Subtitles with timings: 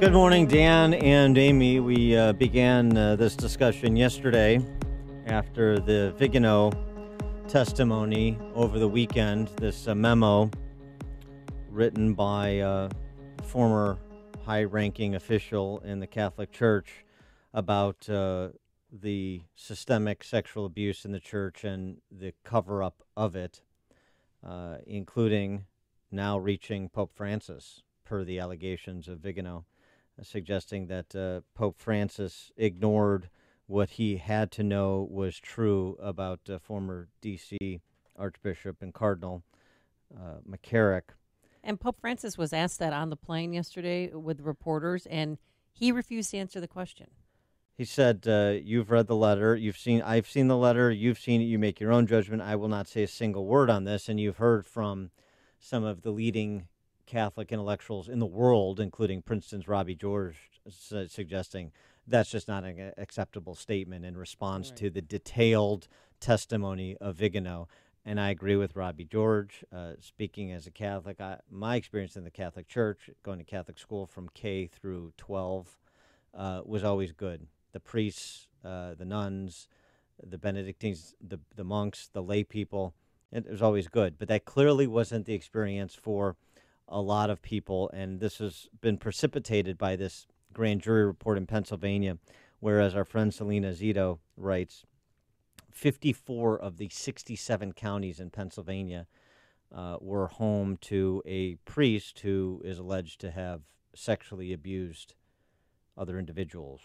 [0.00, 1.78] Good morning, Dan and Amy.
[1.78, 4.58] We uh, began uh, this discussion yesterday
[5.26, 6.72] after the Vigano
[7.48, 9.48] testimony over the weekend.
[9.58, 10.50] This uh, memo
[11.68, 12.88] written by a
[13.42, 13.98] former
[14.46, 17.04] high ranking official in the Catholic Church
[17.52, 18.48] about uh,
[18.90, 23.60] the systemic sexual abuse in the church and the cover up of it,
[24.42, 25.66] uh, including
[26.10, 29.66] now reaching Pope Francis, per the allegations of Vigano
[30.22, 33.28] suggesting that uh, Pope Francis ignored
[33.66, 37.80] what he had to know was true about uh, former D.C.
[38.16, 39.42] Archbishop and Cardinal
[40.14, 41.14] uh, McCarrick.
[41.62, 45.38] And Pope Francis was asked that on the plane yesterday with reporters, and
[45.72, 47.08] he refused to answer the question.
[47.76, 49.54] He said, uh, "You've read the letter.
[49.56, 50.02] You've seen.
[50.02, 50.90] I've seen the letter.
[50.90, 51.44] You've seen it.
[51.44, 52.42] You make your own judgment.
[52.42, 55.10] I will not say a single word on this." And you've heard from
[55.58, 56.66] some of the leading
[57.10, 61.72] Catholic intellectuals in the world, including Princeton's Robbie George, su- suggesting
[62.06, 64.76] that's just not an acceptable statement in response Right.
[64.78, 65.88] to the detailed
[66.20, 67.66] testimony of Vigano.
[68.04, 69.64] And I agree with Robbie George.
[69.72, 73.80] Uh, speaking as a Catholic, I, my experience in the Catholic Church, going to Catholic
[73.80, 75.76] school from K through 12,
[76.32, 77.48] uh, was always good.
[77.72, 79.66] The priests, uh, the nuns,
[80.22, 82.94] the Benedictines, the, the monks, the lay people,
[83.32, 84.16] it was always good.
[84.16, 86.36] But that clearly wasn't the experience for
[86.90, 91.46] a lot of people, and this has been precipitated by this grand jury report in
[91.46, 92.18] Pennsylvania,
[92.58, 94.84] whereas our friend Salena Zito writes
[95.70, 99.06] 54 of the 67 counties in Pennsylvania
[99.72, 103.62] uh, were home to a priest who is alleged to have
[103.94, 105.14] sexually abused
[105.96, 106.80] other individuals.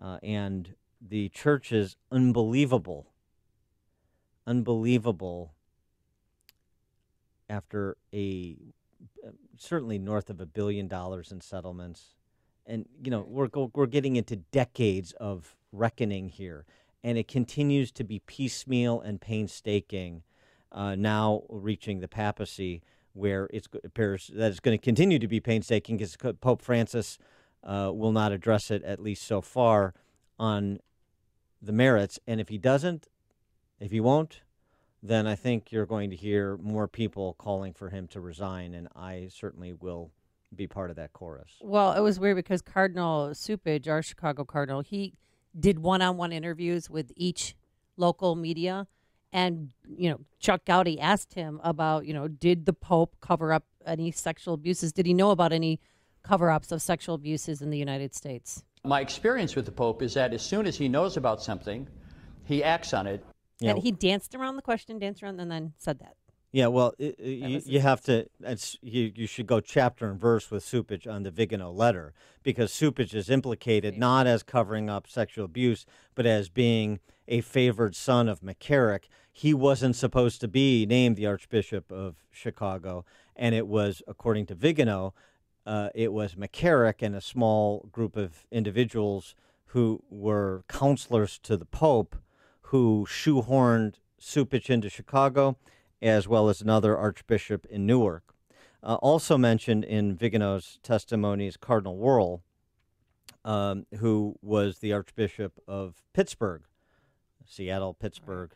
[0.00, 3.06] Uh, and the church's unbelievable,
[4.46, 5.54] unbelievable
[7.48, 8.56] after a
[9.56, 12.14] certainly north of a billion dollars in settlements,
[12.66, 16.64] and you know we're we're getting into decades of reckoning here,
[17.02, 20.22] and it continues to be piecemeal and painstaking.
[20.72, 22.82] Uh, now reaching the papacy,
[23.12, 27.16] where it's, it appears that it's going to continue to be painstaking because Pope Francis
[27.62, 29.94] uh, will not address it at least so far
[30.36, 30.80] on
[31.62, 33.08] the merits, and if he doesn't,
[33.80, 34.40] if he won't,
[35.04, 38.88] then I think you're going to hear more people calling for him to resign, and
[38.96, 40.10] I certainly will
[40.56, 41.50] be part of that chorus.
[41.60, 45.12] Well, it was weird because Cardinal Cupich, our Chicago Cardinal, he
[45.58, 47.54] did one-on-one interviews with each
[47.98, 48.86] local media,
[49.30, 53.64] and you know Chuck Goudie asked him about you know did the Pope cover up
[53.84, 54.92] any sexual abuses?
[54.92, 55.80] Did he know about any
[56.22, 58.64] cover-ups of sexual abuses in the United States?
[58.84, 61.86] My experience with the Pope is that as soon as he knows about something,
[62.44, 63.22] he acts on it.
[63.60, 63.70] Yeah.
[63.72, 66.14] And he danced around the question, danced around, and then said that.
[66.52, 68.26] Yeah, well, it, it- you, you have to.
[68.40, 69.12] It's you.
[69.14, 72.14] You should go chapter and verse with Cupich on the Vigano letter
[72.44, 77.96] because Cupich is implicated not as covering up sexual abuse, but as being a favored
[77.96, 79.04] son of McCarrick.
[79.32, 83.04] He wasn't supposed to be named the Archbishop of Chicago,
[83.34, 85.12] and it was, according to Vigano,
[85.66, 89.34] uh, it was McCarrick and a small group of individuals
[89.68, 92.14] who were counselors to the Pope
[92.74, 95.56] who shoehorned Cupich into Chicago,
[96.02, 98.34] as well as another archbishop in Newark.
[98.82, 102.40] Uh, also mentioned in Vigano's testimony is Cardinal Wuerl,
[103.44, 106.62] um, who was the Archbishop of Pittsburgh,
[107.46, 108.50] Seattle, Pittsburgh,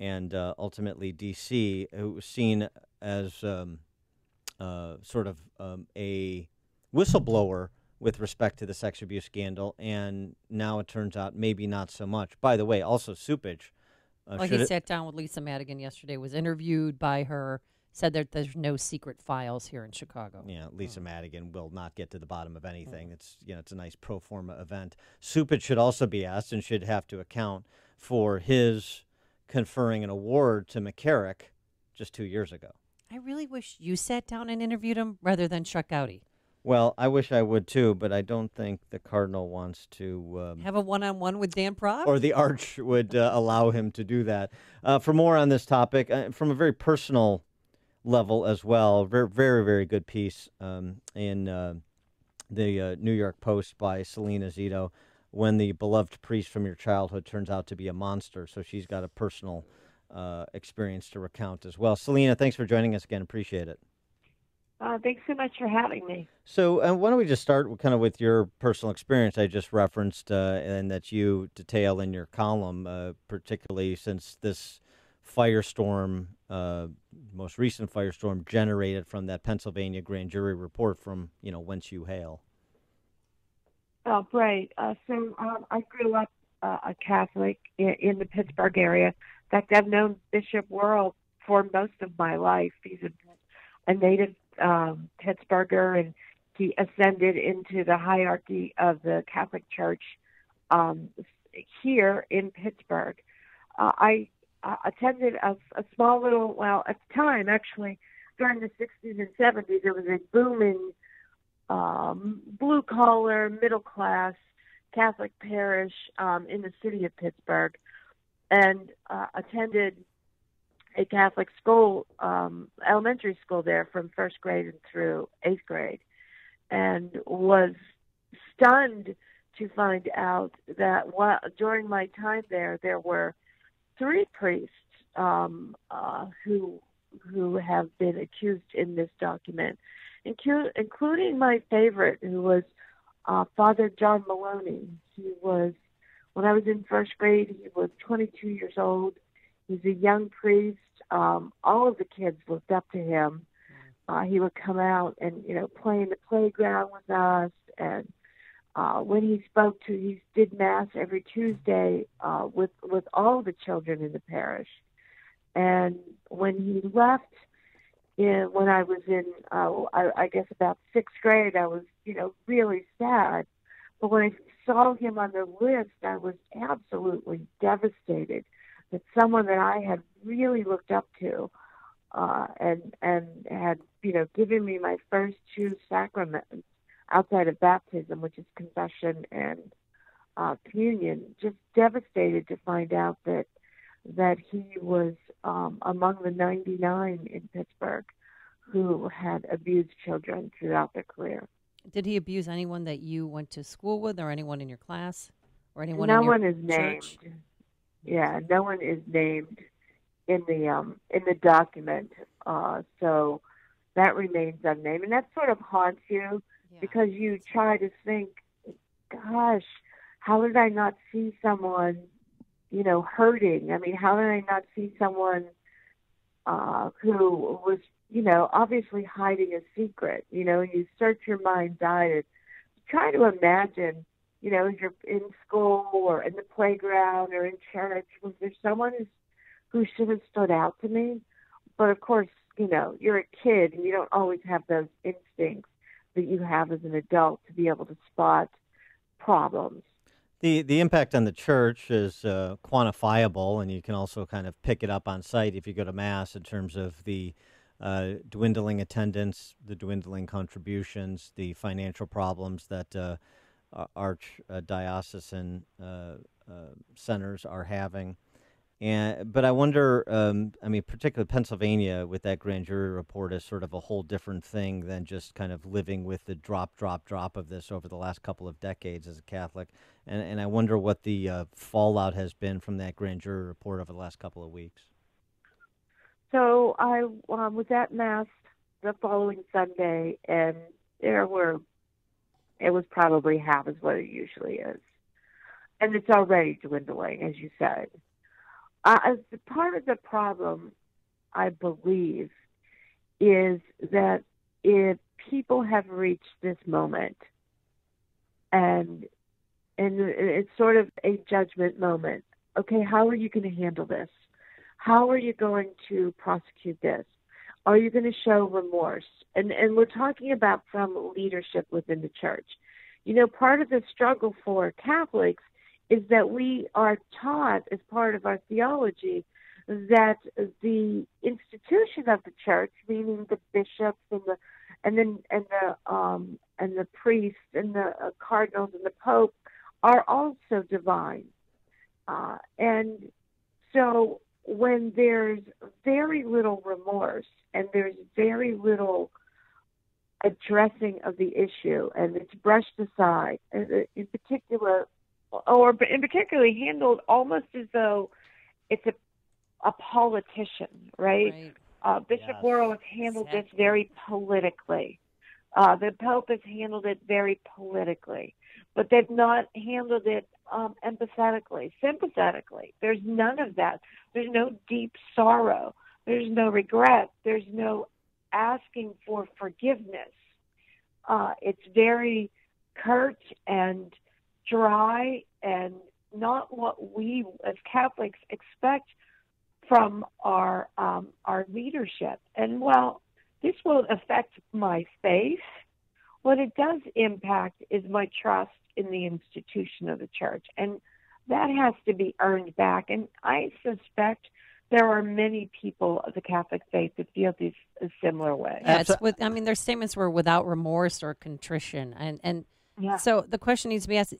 [0.00, 2.68] and uh, ultimately D.C., who was seen
[3.00, 3.78] as um,
[4.58, 6.48] uh, sort of um, a
[6.92, 7.68] whistleblower
[8.00, 12.06] with respect to the sex abuse scandal, and now it turns out maybe not so
[12.06, 12.32] much.
[12.40, 13.70] By the way, also Cupich.
[14.26, 17.60] Uh, Well, he it- sat down with Lisa Madigan yesterday, was interviewed by her,
[17.92, 20.42] said that there's no secret files here in Chicago.
[20.46, 23.10] Yeah, Lisa Madigan will not get to the bottom of anything.
[23.10, 24.96] It's you know it's a nice pro forma event.
[25.20, 27.66] Cupich should also be asked and should have to account
[27.98, 29.04] for his
[29.48, 31.50] conferring an award to McCarrick
[31.94, 32.70] just two years ago.
[33.10, 36.22] I really wish you sat down and interviewed him rather than Chuck Goudie.
[36.62, 40.52] Well, I wish I would too, but I don't think the cardinal wants to.
[40.52, 42.06] Um, Have a one-on-one with Dan Proft.
[42.06, 44.50] or the arch would uh, allow him to do that.
[44.84, 47.44] Uh, for more on this topic, uh, from a very personal
[48.04, 51.74] level as well, very, very, very good piece um, in uh,
[52.50, 54.90] the uh, New York Post by Salena Zito.
[55.32, 58.86] When the beloved priest from your childhood turns out to be a monster, so she's
[58.86, 59.64] got a personal
[60.12, 61.94] uh, experience to recount as well.
[61.94, 63.22] Salena, thanks for joining us again.
[63.22, 63.78] Appreciate it.
[64.80, 66.26] Uh, thanks so much for having me.
[66.44, 69.72] So, uh, why don't we just start kind of with your personal experience I just
[69.74, 74.80] referenced uh, and that you detail in your column, uh, particularly since this
[75.36, 76.86] firestorm, uh,
[77.34, 82.06] most recent firestorm, generated from that Pennsylvania grand jury report from, you know, whence you
[82.06, 82.40] hail.
[84.06, 84.72] Oh, great.
[84.78, 86.30] Uh, so um, I grew up
[86.62, 89.08] uh, a Catholic in, in the Pittsburgh area.
[89.08, 89.14] In
[89.50, 91.12] fact, I've known Bishop Wuerl
[91.46, 92.72] for most of my life.
[92.82, 96.14] He's a, a native um, Pittsburgher, and
[96.56, 100.02] he ascended into the hierarchy of the Catholic Church
[100.70, 101.08] um,
[101.82, 103.16] here in Pittsburgh.
[103.78, 104.28] Uh, I
[104.62, 107.98] uh, attended a, a small little, well, at the time, actually,
[108.38, 110.92] during the 60s and 70s, there was a booming
[111.68, 114.34] um, blue collar, middle class
[114.94, 117.74] Catholic parish um, in the city of Pittsburgh
[118.50, 119.96] and uh, attended
[120.96, 126.00] a Catholic school, um, elementary school there from first grade and through eighth grade,
[126.70, 127.74] and was
[128.54, 129.14] stunned
[129.58, 133.34] to find out that while, during my time there, there were
[133.98, 134.70] three priests
[135.16, 136.80] um, uh, who
[137.32, 139.78] who have been accused in this document,
[140.24, 142.62] inclu- including my favorite, who was
[143.26, 144.88] uh, Father John Maloney.
[145.16, 145.72] He was
[146.34, 147.54] when I was in first grade.
[147.62, 149.14] He was 22 years old.
[149.70, 150.78] He's a young priest.
[151.10, 153.46] Um, all of the kids looked up to him.
[154.08, 158.12] Uh, he would come out and you know play in the playground with us and
[158.76, 163.54] uh, when he spoke to, he did mass every Tuesday uh, with with all the
[163.64, 164.68] children in the parish.
[165.54, 165.96] And
[166.28, 167.34] when he left,
[168.16, 172.14] in when I was in, uh, I, I guess about sixth grade, I was you
[172.14, 173.46] know really sad.
[174.00, 174.30] But when I
[174.64, 178.44] saw him on the list, I was absolutely devastated
[178.92, 181.50] that someone that I had really looked up to
[182.12, 186.64] uh, and and had you know given me my first two sacraments
[187.12, 189.72] outside of baptism, which is confession and
[190.36, 193.46] uh, communion, just devastated to find out that
[194.16, 195.14] that he was
[195.44, 198.04] um, among the 99 in Pittsburgh
[198.60, 201.46] who had abused children throughout their career.
[201.92, 205.30] Did he abuse anyone that you went to school with, or anyone in your class,
[205.74, 206.08] or anyone?
[206.08, 207.18] No in your one is church?
[207.22, 207.34] named.
[208.04, 209.58] Yeah, no one is named
[210.26, 212.12] in the um in the document.
[212.46, 213.40] Uh, so
[213.94, 216.42] that remains unnamed, and that sort of haunts you
[216.72, 216.78] Yeah.
[216.80, 218.30] because you try to think,
[219.10, 219.64] gosh,
[220.20, 221.98] how did I not see someone,
[222.70, 223.72] you know, hurting?
[223.72, 225.46] I mean, how did I not see someone
[226.46, 227.78] uh, who was,
[228.10, 230.24] you know, obviously hiding a secret?
[230.30, 232.22] You know, you search your mind's eye to
[232.88, 234.04] try to imagine,
[234.40, 238.52] you know, if you're in school or in the playground or in church, was there
[238.62, 239.06] someone who's,
[239.68, 241.20] who should have stood out to me?
[241.76, 245.68] But of course, you know, you're a kid and you don't always have those instincts
[246.14, 248.48] that you have as an adult to be able to spot
[249.18, 249.82] problems.
[250.40, 254.60] The the impact on the church is uh, quantifiable, and you can also kind of
[254.62, 257.34] pick it up on site if you go to mass in terms of the
[257.78, 263.16] uh, dwindling attendance, the dwindling contributions, the financial problems that uh,
[263.96, 268.16] archdiocesan uh, uh, centers are having.
[268.82, 273.44] And but I wonder, um, I mean, particularly Pennsylvania with that grand jury report is
[273.44, 277.04] sort of a whole different thing than just kind of living with the drop, drop,
[277.04, 279.68] drop of this over the last couple of decades as a Catholic.
[280.06, 283.80] And and I wonder what the uh, fallout has been from that grand jury report
[283.80, 284.80] over the last couple of weeks.
[286.32, 288.26] So I um, was at mass
[288.82, 290.56] the following Sunday, and
[291.02, 291.60] there were
[292.60, 294.80] it was probably half as what it usually is,
[295.80, 297.88] and it's already dwindling, as you said.
[298.84, 300.72] Uh, part of the problem,
[301.34, 302.30] I believe,
[303.18, 304.22] is that
[304.62, 304.98] if
[305.30, 307.16] people have reached this moment,
[308.52, 309.06] and
[309.78, 312.24] and it's sort of a judgment moment.
[312.58, 314.08] Okay, how are you going to handle this?
[314.76, 317.04] How are you going to prosecute this?
[317.66, 319.04] Are you going to show remorse?
[319.34, 322.46] And and we're talking about from leadership within the church.
[323.04, 325.42] You know, part of the struggle for Catholics
[325.88, 329.24] is that we are taught as part of our theology
[329.66, 330.16] that
[330.62, 334.36] the institution of the church, meaning the bishops and the
[334.82, 339.34] and then and the um, and the priests and the uh, cardinals and the pope
[339.82, 341.24] are also divine,
[342.08, 343.10] uh, and
[343.72, 345.40] so when there's
[345.84, 349.10] very little remorse and there's very little
[350.24, 354.88] addressing of the issue and it's brushed aside, in particular,
[355.46, 358.10] or in particularly handled almost as though
[358.68, 358.92] it's a
[359.62, 361.32] a politician, right?
[361.34, 361.54] Right.
[361.82, 362.42] Uh, Bishop Yes.
[362.42, 364.98] Wuerl has handled this very politically.
[365.54, 368.34] Uh, the Pope has handled it very politically,
[368.74, 372.74] but they've not handled it um, empathetically, sympathetically.
[372.80, 373.80] There's none of that.
[374.14, 375.74] There's no deep sorrow.
[376.06, 377.10] There's no regret.
[377.24, 377.86] There's no
[378.32, 380.12] asking for forgiveness.
[381.08, 382.30] Uh, it's very
[382.74, 383.92] curt and
[384.48, 385.74] dry and
[386.14, 388.88] not what we as Catholics expect
[389.68, 392.20] from our um, our leadership.
[392.34, 393.02] And while
[393.42, 395.38] this will affect my faith,
[396.22, 400.80] what it does impact is my trust in the institution of the church, and
[401.28, 402.86] that has to be earned back.
[402.88, 404.26] And I suspect
[404.70, 408.62] there are many people of the Catholic faith that feel this a similar way.
[408.64, 412.44] Yeah, with, I mean, their statements were without remorse or contrition, and and
[412.78, 412.96] Yeah.
[412.96, 414.14] so the question needs to be asked: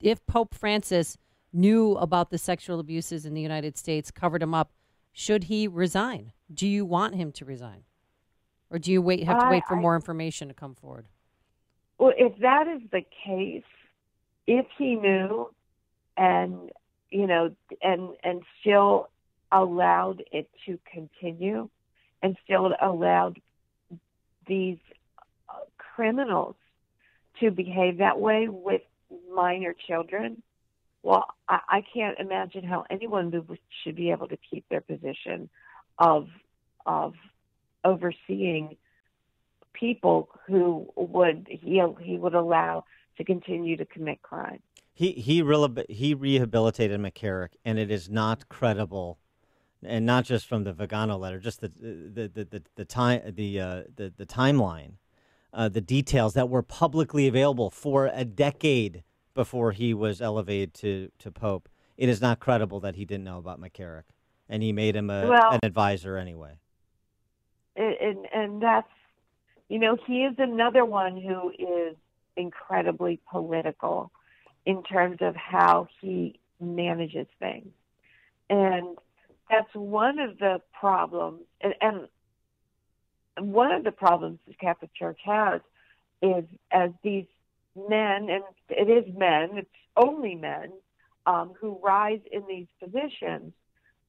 [0.00, 1.18] If Pope Francis
[1.52, 4.72] knew about the sexual abuses in the United States, covered them up,
[5.12, 6.32] should he resign?
[6.52, 7.84] Do you want him to resign,
[8.70, 11.06] or do you wait have to wait for I- more information to come forward?
[11.98, 13.64] Well, if that is the case,
[14.46, 15.50] if he knew
[16.16, 16.70] and
[17.10, 19.08] you know and and still
[19.52, 21.68] allowed it to continue
[22.22, 23.40] and still allowed
[24.46, 24.78] these
[25.48, 26.56] uh, criminals
[27.40, 28.82] to behave that way with
[29.32, 30.42] minor children,
[31.02, 33.32] well, I, I can't imagine how anyone
[33.82, 35.48] should be able to keep their position
[35.98, 36.28] of
[36.84, 37.14] of
[37.84, 38.76] overseeing
[39.78, 42.84] people who would he he would allow
[43.16, 44.60] to continue to commit crime.
[44.92, 45.42] He he
[45.88, 49.18] he rehabilitated McCarrick, and it is not credible,
[49.82, 53.60] and not just from the Vigano letter, just the the the the, the time the,
[53.60, 54.92] uh, the the timeline,
[55.52, 59.02] uh, the details that were publicly available for a decade
[59.34, 61.68] before he was elevated to to pope.
[61.98, 64.04] It is not credible that he didn't know about McCarrick,
[64.48, 66.54] and he made him a, Well- an advisor anyway.
[67.76, 68.88] and and, and that's
[69.68, 71.96] you know he is another one who is
[72.36, 74.10] incredibly political
[74.64, 77.68] in terms of how he manages things.
[78.50, 78.96] And
[79.50, 82.08] that's one of the problems and, and
[83.38, 85.60] one of the problems the catholic church has
[86.22, 87.26] is as these
[87.88, 90.72] men and it is men it's only men
[91.26, 93.52] um, who rise in these positions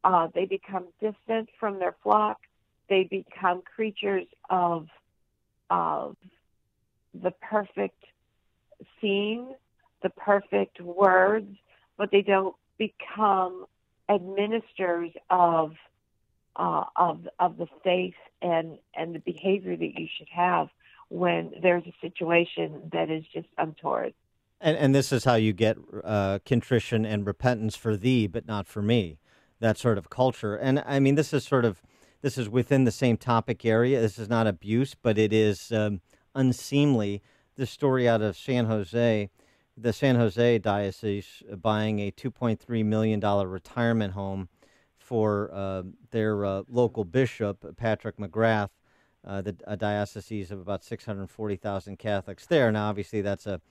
[0.03, 2.39] uh, they become distant from their flock
[2.89, 4.87] they become creatures of
[5.69, 6.15] of
[7.13, 8.03] the perfect
[8.99, 9.55] scene,
[10.03, 11.55] the perfect words,
[11.97, 13.65] but they don't become
[14.09, 15.73] administrators of
[16.55, 20.69] uh, of of the faith and and the behavior that you should have
[21.09, 24.13] when there's a situation that is just untoward.
[24.59, 28.67] And, and this is how you get uh, contrition and repentance for thee, but not
[28.67, 29.19] for me.
[29.59, 30.55] That sort of culture.
[30.55, 31.81] And I mean, this is sort of
[32.21, 34.01] this is within the same topic area.
[34.01, 36.01] This is not abuse, but it is um,
[36.35, 37.21] unseemly.
[37.55, 39.29] The story out of San Jose,
[39.75, 44.49] the San Jose diocese buying a $2.3 million retirement home
[44.95, 48.69] for uh, their uh, local bishop, Patrick McGrath,
[49.25, 52.71] uh, the a diocese of about 640,000 Catholics there.
[52.71, 53.61] Now, obviously, that's a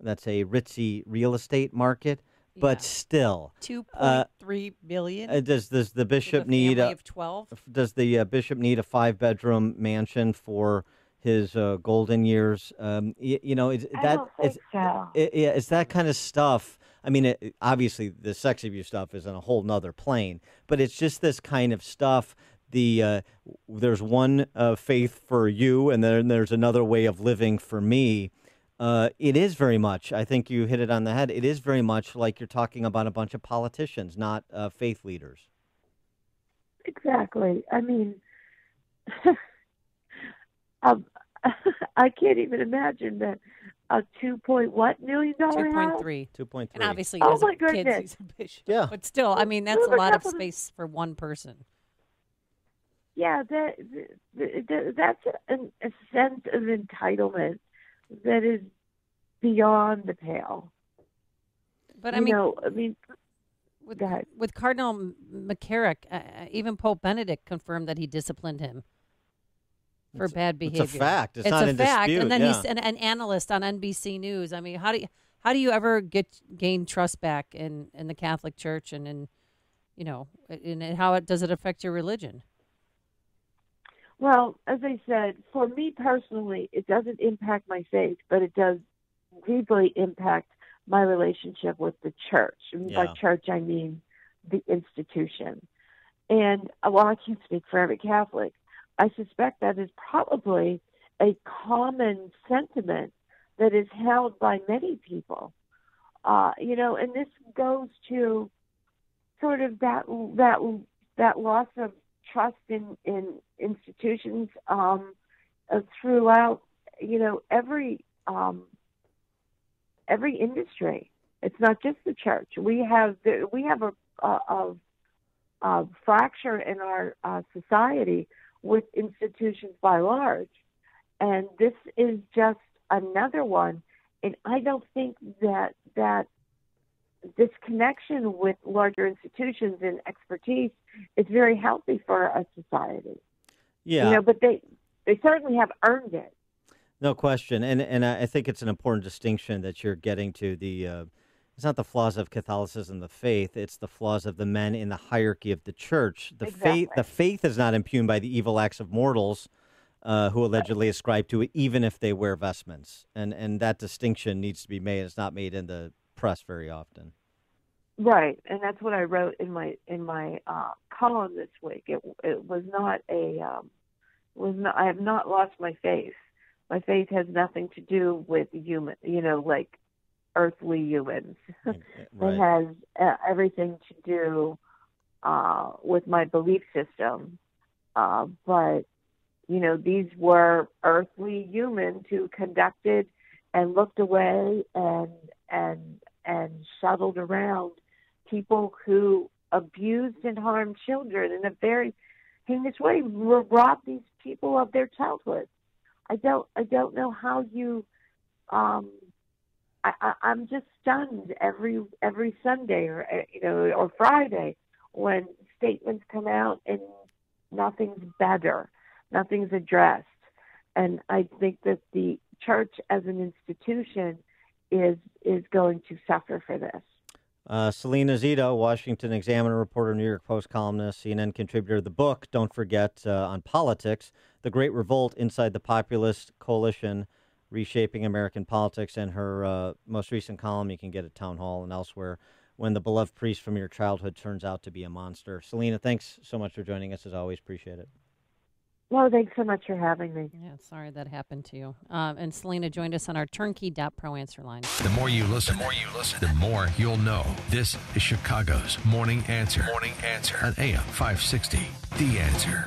[0.00, 2.20] that's a ritzy real estate market,
[2.56, 2.82] but Yeah.
[2.82, 5.30] still, Two Uh, point three billion.
[5.30, 7.48] uh, does does the with a bishop need family a, of twelve?
[7.70, 10.84] does the uh, bishop need a five bedroom mansion for
[11.18, 12.72] his uh, golden years?
[12.78, 15.08] Um, y- you know, it's, I that don't think it's so.
[15.14, 16.78] it, yeah, it's that kind of stuff.
[17.04, 20.40] I mean, it, it- obviously, the sex abuse stuff is on a whole nother plane,
[20.66, 22.34] but it's just this kind of stuff.
[22.70, 23.20] The uh,
[23.68, 28.30] there's one uh, faith for you, and then there's another way of living for me.
[28.78, 30.12] Uh, it is very much.
[30.12, 31.30] I think you hit it on the head.
[31.30, 35.04] It is very much like you're talking about a bunch of politicians, not uh, faith
[35.04, 35.40] leaders.
[36.84, 37.62] Exactly.
[37.70, 38.16] I mean,
[40.82, 41.04] um,
[41.96, 43.38] I can't even imagine that
[43.90, 45.90] a two point what million dollar Two house.
[45.90, 46.28] point three.
[46.32, 46.82] Two point three.
[46.82, 48.16] And obviously, Oh, doesn't my have kids.
[48.16, 48.16] goodness.
[48.38, 48.70] He's a.
[48.72, 48.86] Yeah.
[48.90, 51.64] But still, I mean, that's a lot of space for one person.
[53.14, 53.76] Yeah, that,
[54.36, 57.58] that, that that's an, a sense of entitlement
[58.24, 58.60] that is
[59.40, 60.72] beyond the pale.
[62.00, 62.96] But I you mean, know, I mean,
[63.86, 64.26] with, go ahead.
[64.36, 68.82] with Cardinal McCarrick, uh, uh, even Pope Benedict confirmed that he disciplined him
[70.16, 70.98] for bad It's behavior.
[70.98, 71.36] a fact.
[71.36, 72.22] It's, It's not a in fact, dispute.
[72.22, 72.54] and then yeah.
[72.54, 74.52] he's an, an analyst on NBC News.
[74.52, 75.06] I mean, how do you
[75.40, 79.28] how do you ever get gain trust back in in the Catholic Church and in
[79.96, 82.42] you know in, in how it does it affect your religion?
[84.22, 88.78] Well, as I said, for me personally, it doesn't impact my faith, but it does
[89.44, 90.48] deeply impact
[90.86, 92.60] my relationship with the church.
[92.72, 93.04] And Yeah.
[93.04, 94.00] By church, I mean
[94.48, 95.66] the institution.
[96.30, 98.52] And uh, while I can't speak for every Catholic,
[98.96, 100.80] I suspect that is probably
[101.20, 101.36] a
[101.66, 103.12] common sentiment
[103.56, 105.52] that is held by many people.
[106.24, 107.26] Uh, you know, and this
[107.56, 108.48] goes to
[109.40, 110.04] sort of that
[110.36, 110.60] that
[111.16, 111.92] that loss of
[112.32, 115.14] trust in in institutions um,
[115.70, 116.62] uh, throughout
[117.00, 118.64] you know every um,
[120.08, 121.10] every industry.
[121.42, 122.50] It's not just the church.
[122.56, 123.16] We have
[123.52, 124.74] we have a, a,
[125.62, 128.28] a fracture in our uh, society
[128.62, 130.48] with institutions by large,
[131.20, 132.60] and this is just
[132.90, 133.82] another one.
[134.22, 136.28] And I don't think that that
[137.36, 140.70] this connection with larger institutions and expertise
[141.16, 143.20] is very healthy for a society.
[143.84, 144.60] Yeah, you know, but they
[145.06, 146.34] they certainly have earned it.
[147.00, 150.56] No question, and and I think it's an important distinction that you're getting to.
[150.56, 151.04] The uh,
[151.56, 154.88] it's not the flaws of Catholicism, the faith; it's the flaws of the men in
[154.88, 156.32] the hierarchy of the church.
[156.38, 156.70] The exactly.
[156.70, 159.48] faith, the faith is not impugned by the evil acts of mortals.
[160.04, 164.40] Uh, who allegedly ascribe to it, even if they wear vestments, and and that distinction
[164.40, 165.02] needs to be made.
[165.02, 167.10] It's not made in the press very often.
[167.98, 171.82] Right, and that's what I wrote in my in my uh, column this week.
[171.88, 173.70] It it was not a um,
[174.36, 174.76] was not.
[174.76, 176.14] I have not lost my faith.
[176.70, 179.78] My faith has nothing to do with human, you know, like
[180.36, 181.36] earthly humans.
[181.66, 181.76] right.
[182.22, 182.66] it has
[183.00, 184.58] uh, everything to do
[185.24, 187.36] uh, with my belief system.
[187.96, 188.82] Uh, but
[189.48, 193.06] you know, these were earthly humans who conducted
[193.52, 195.10] and looked away and
[195.50, 196.50] and and
[196.80, 197.72] shuttled around
[198.28, 201.94] people who abused and harmed children in a very
[202.46, 205.48] heinous way, robbed these people of their childhood.
[206.08, 207.84] I don't I don't know how you
[208.50, 208.90] um
[209.84, 214.56] I, I I'm just stunned every every Sunday or uh, you know or Friday
[214.92, 215.26] when
[215.56, 216.80] statements come out and
[217.50, 218.68] nothing's better,
[219.10, 220.06] nothing's addressed.
[220.74, 224.18] And I think that the church as an institution
[224.72, 226.82] is is going to suffer for this.
[227.46, 231.80] Uh, Salena Zito, Washington Examiner reporter, New York Post columnist, CNN contributor.
[231.80, 234.12] The book, don't forget, uh, on politics,
[234.42, 237.06] The Great Revolt Inside the Populist Coalition,
[237.50, 241.64] Reshaping American Politics, and her uh, most recent column you can get at Town Hall
[241.64, 242.18] and elsewhere,
[242.56, 245.40] When the Beloved Priest from Your Childhood Turns Out to Be a Monster.
[245.40, 247.40] Salena, thanks so much for joining us, as always.
[247.40, 247.88] Appreciate it.
[248.92, 250.28] Well, thanks so much for having me.
[250.34, 251.74] Yeah, sorry that happened to you.
[251.88, 254.64] Um, and Salena joined us on our turnkey.pro answer line.
[254.82, 257.24] The more you listen, the more you listen, the more you'll know.
[257.48, 259.64] This is Chicago's Morning Answer.
[259.70, 261.58] Morning Answer on AM 560.
[261.96, 262.60] The Answer.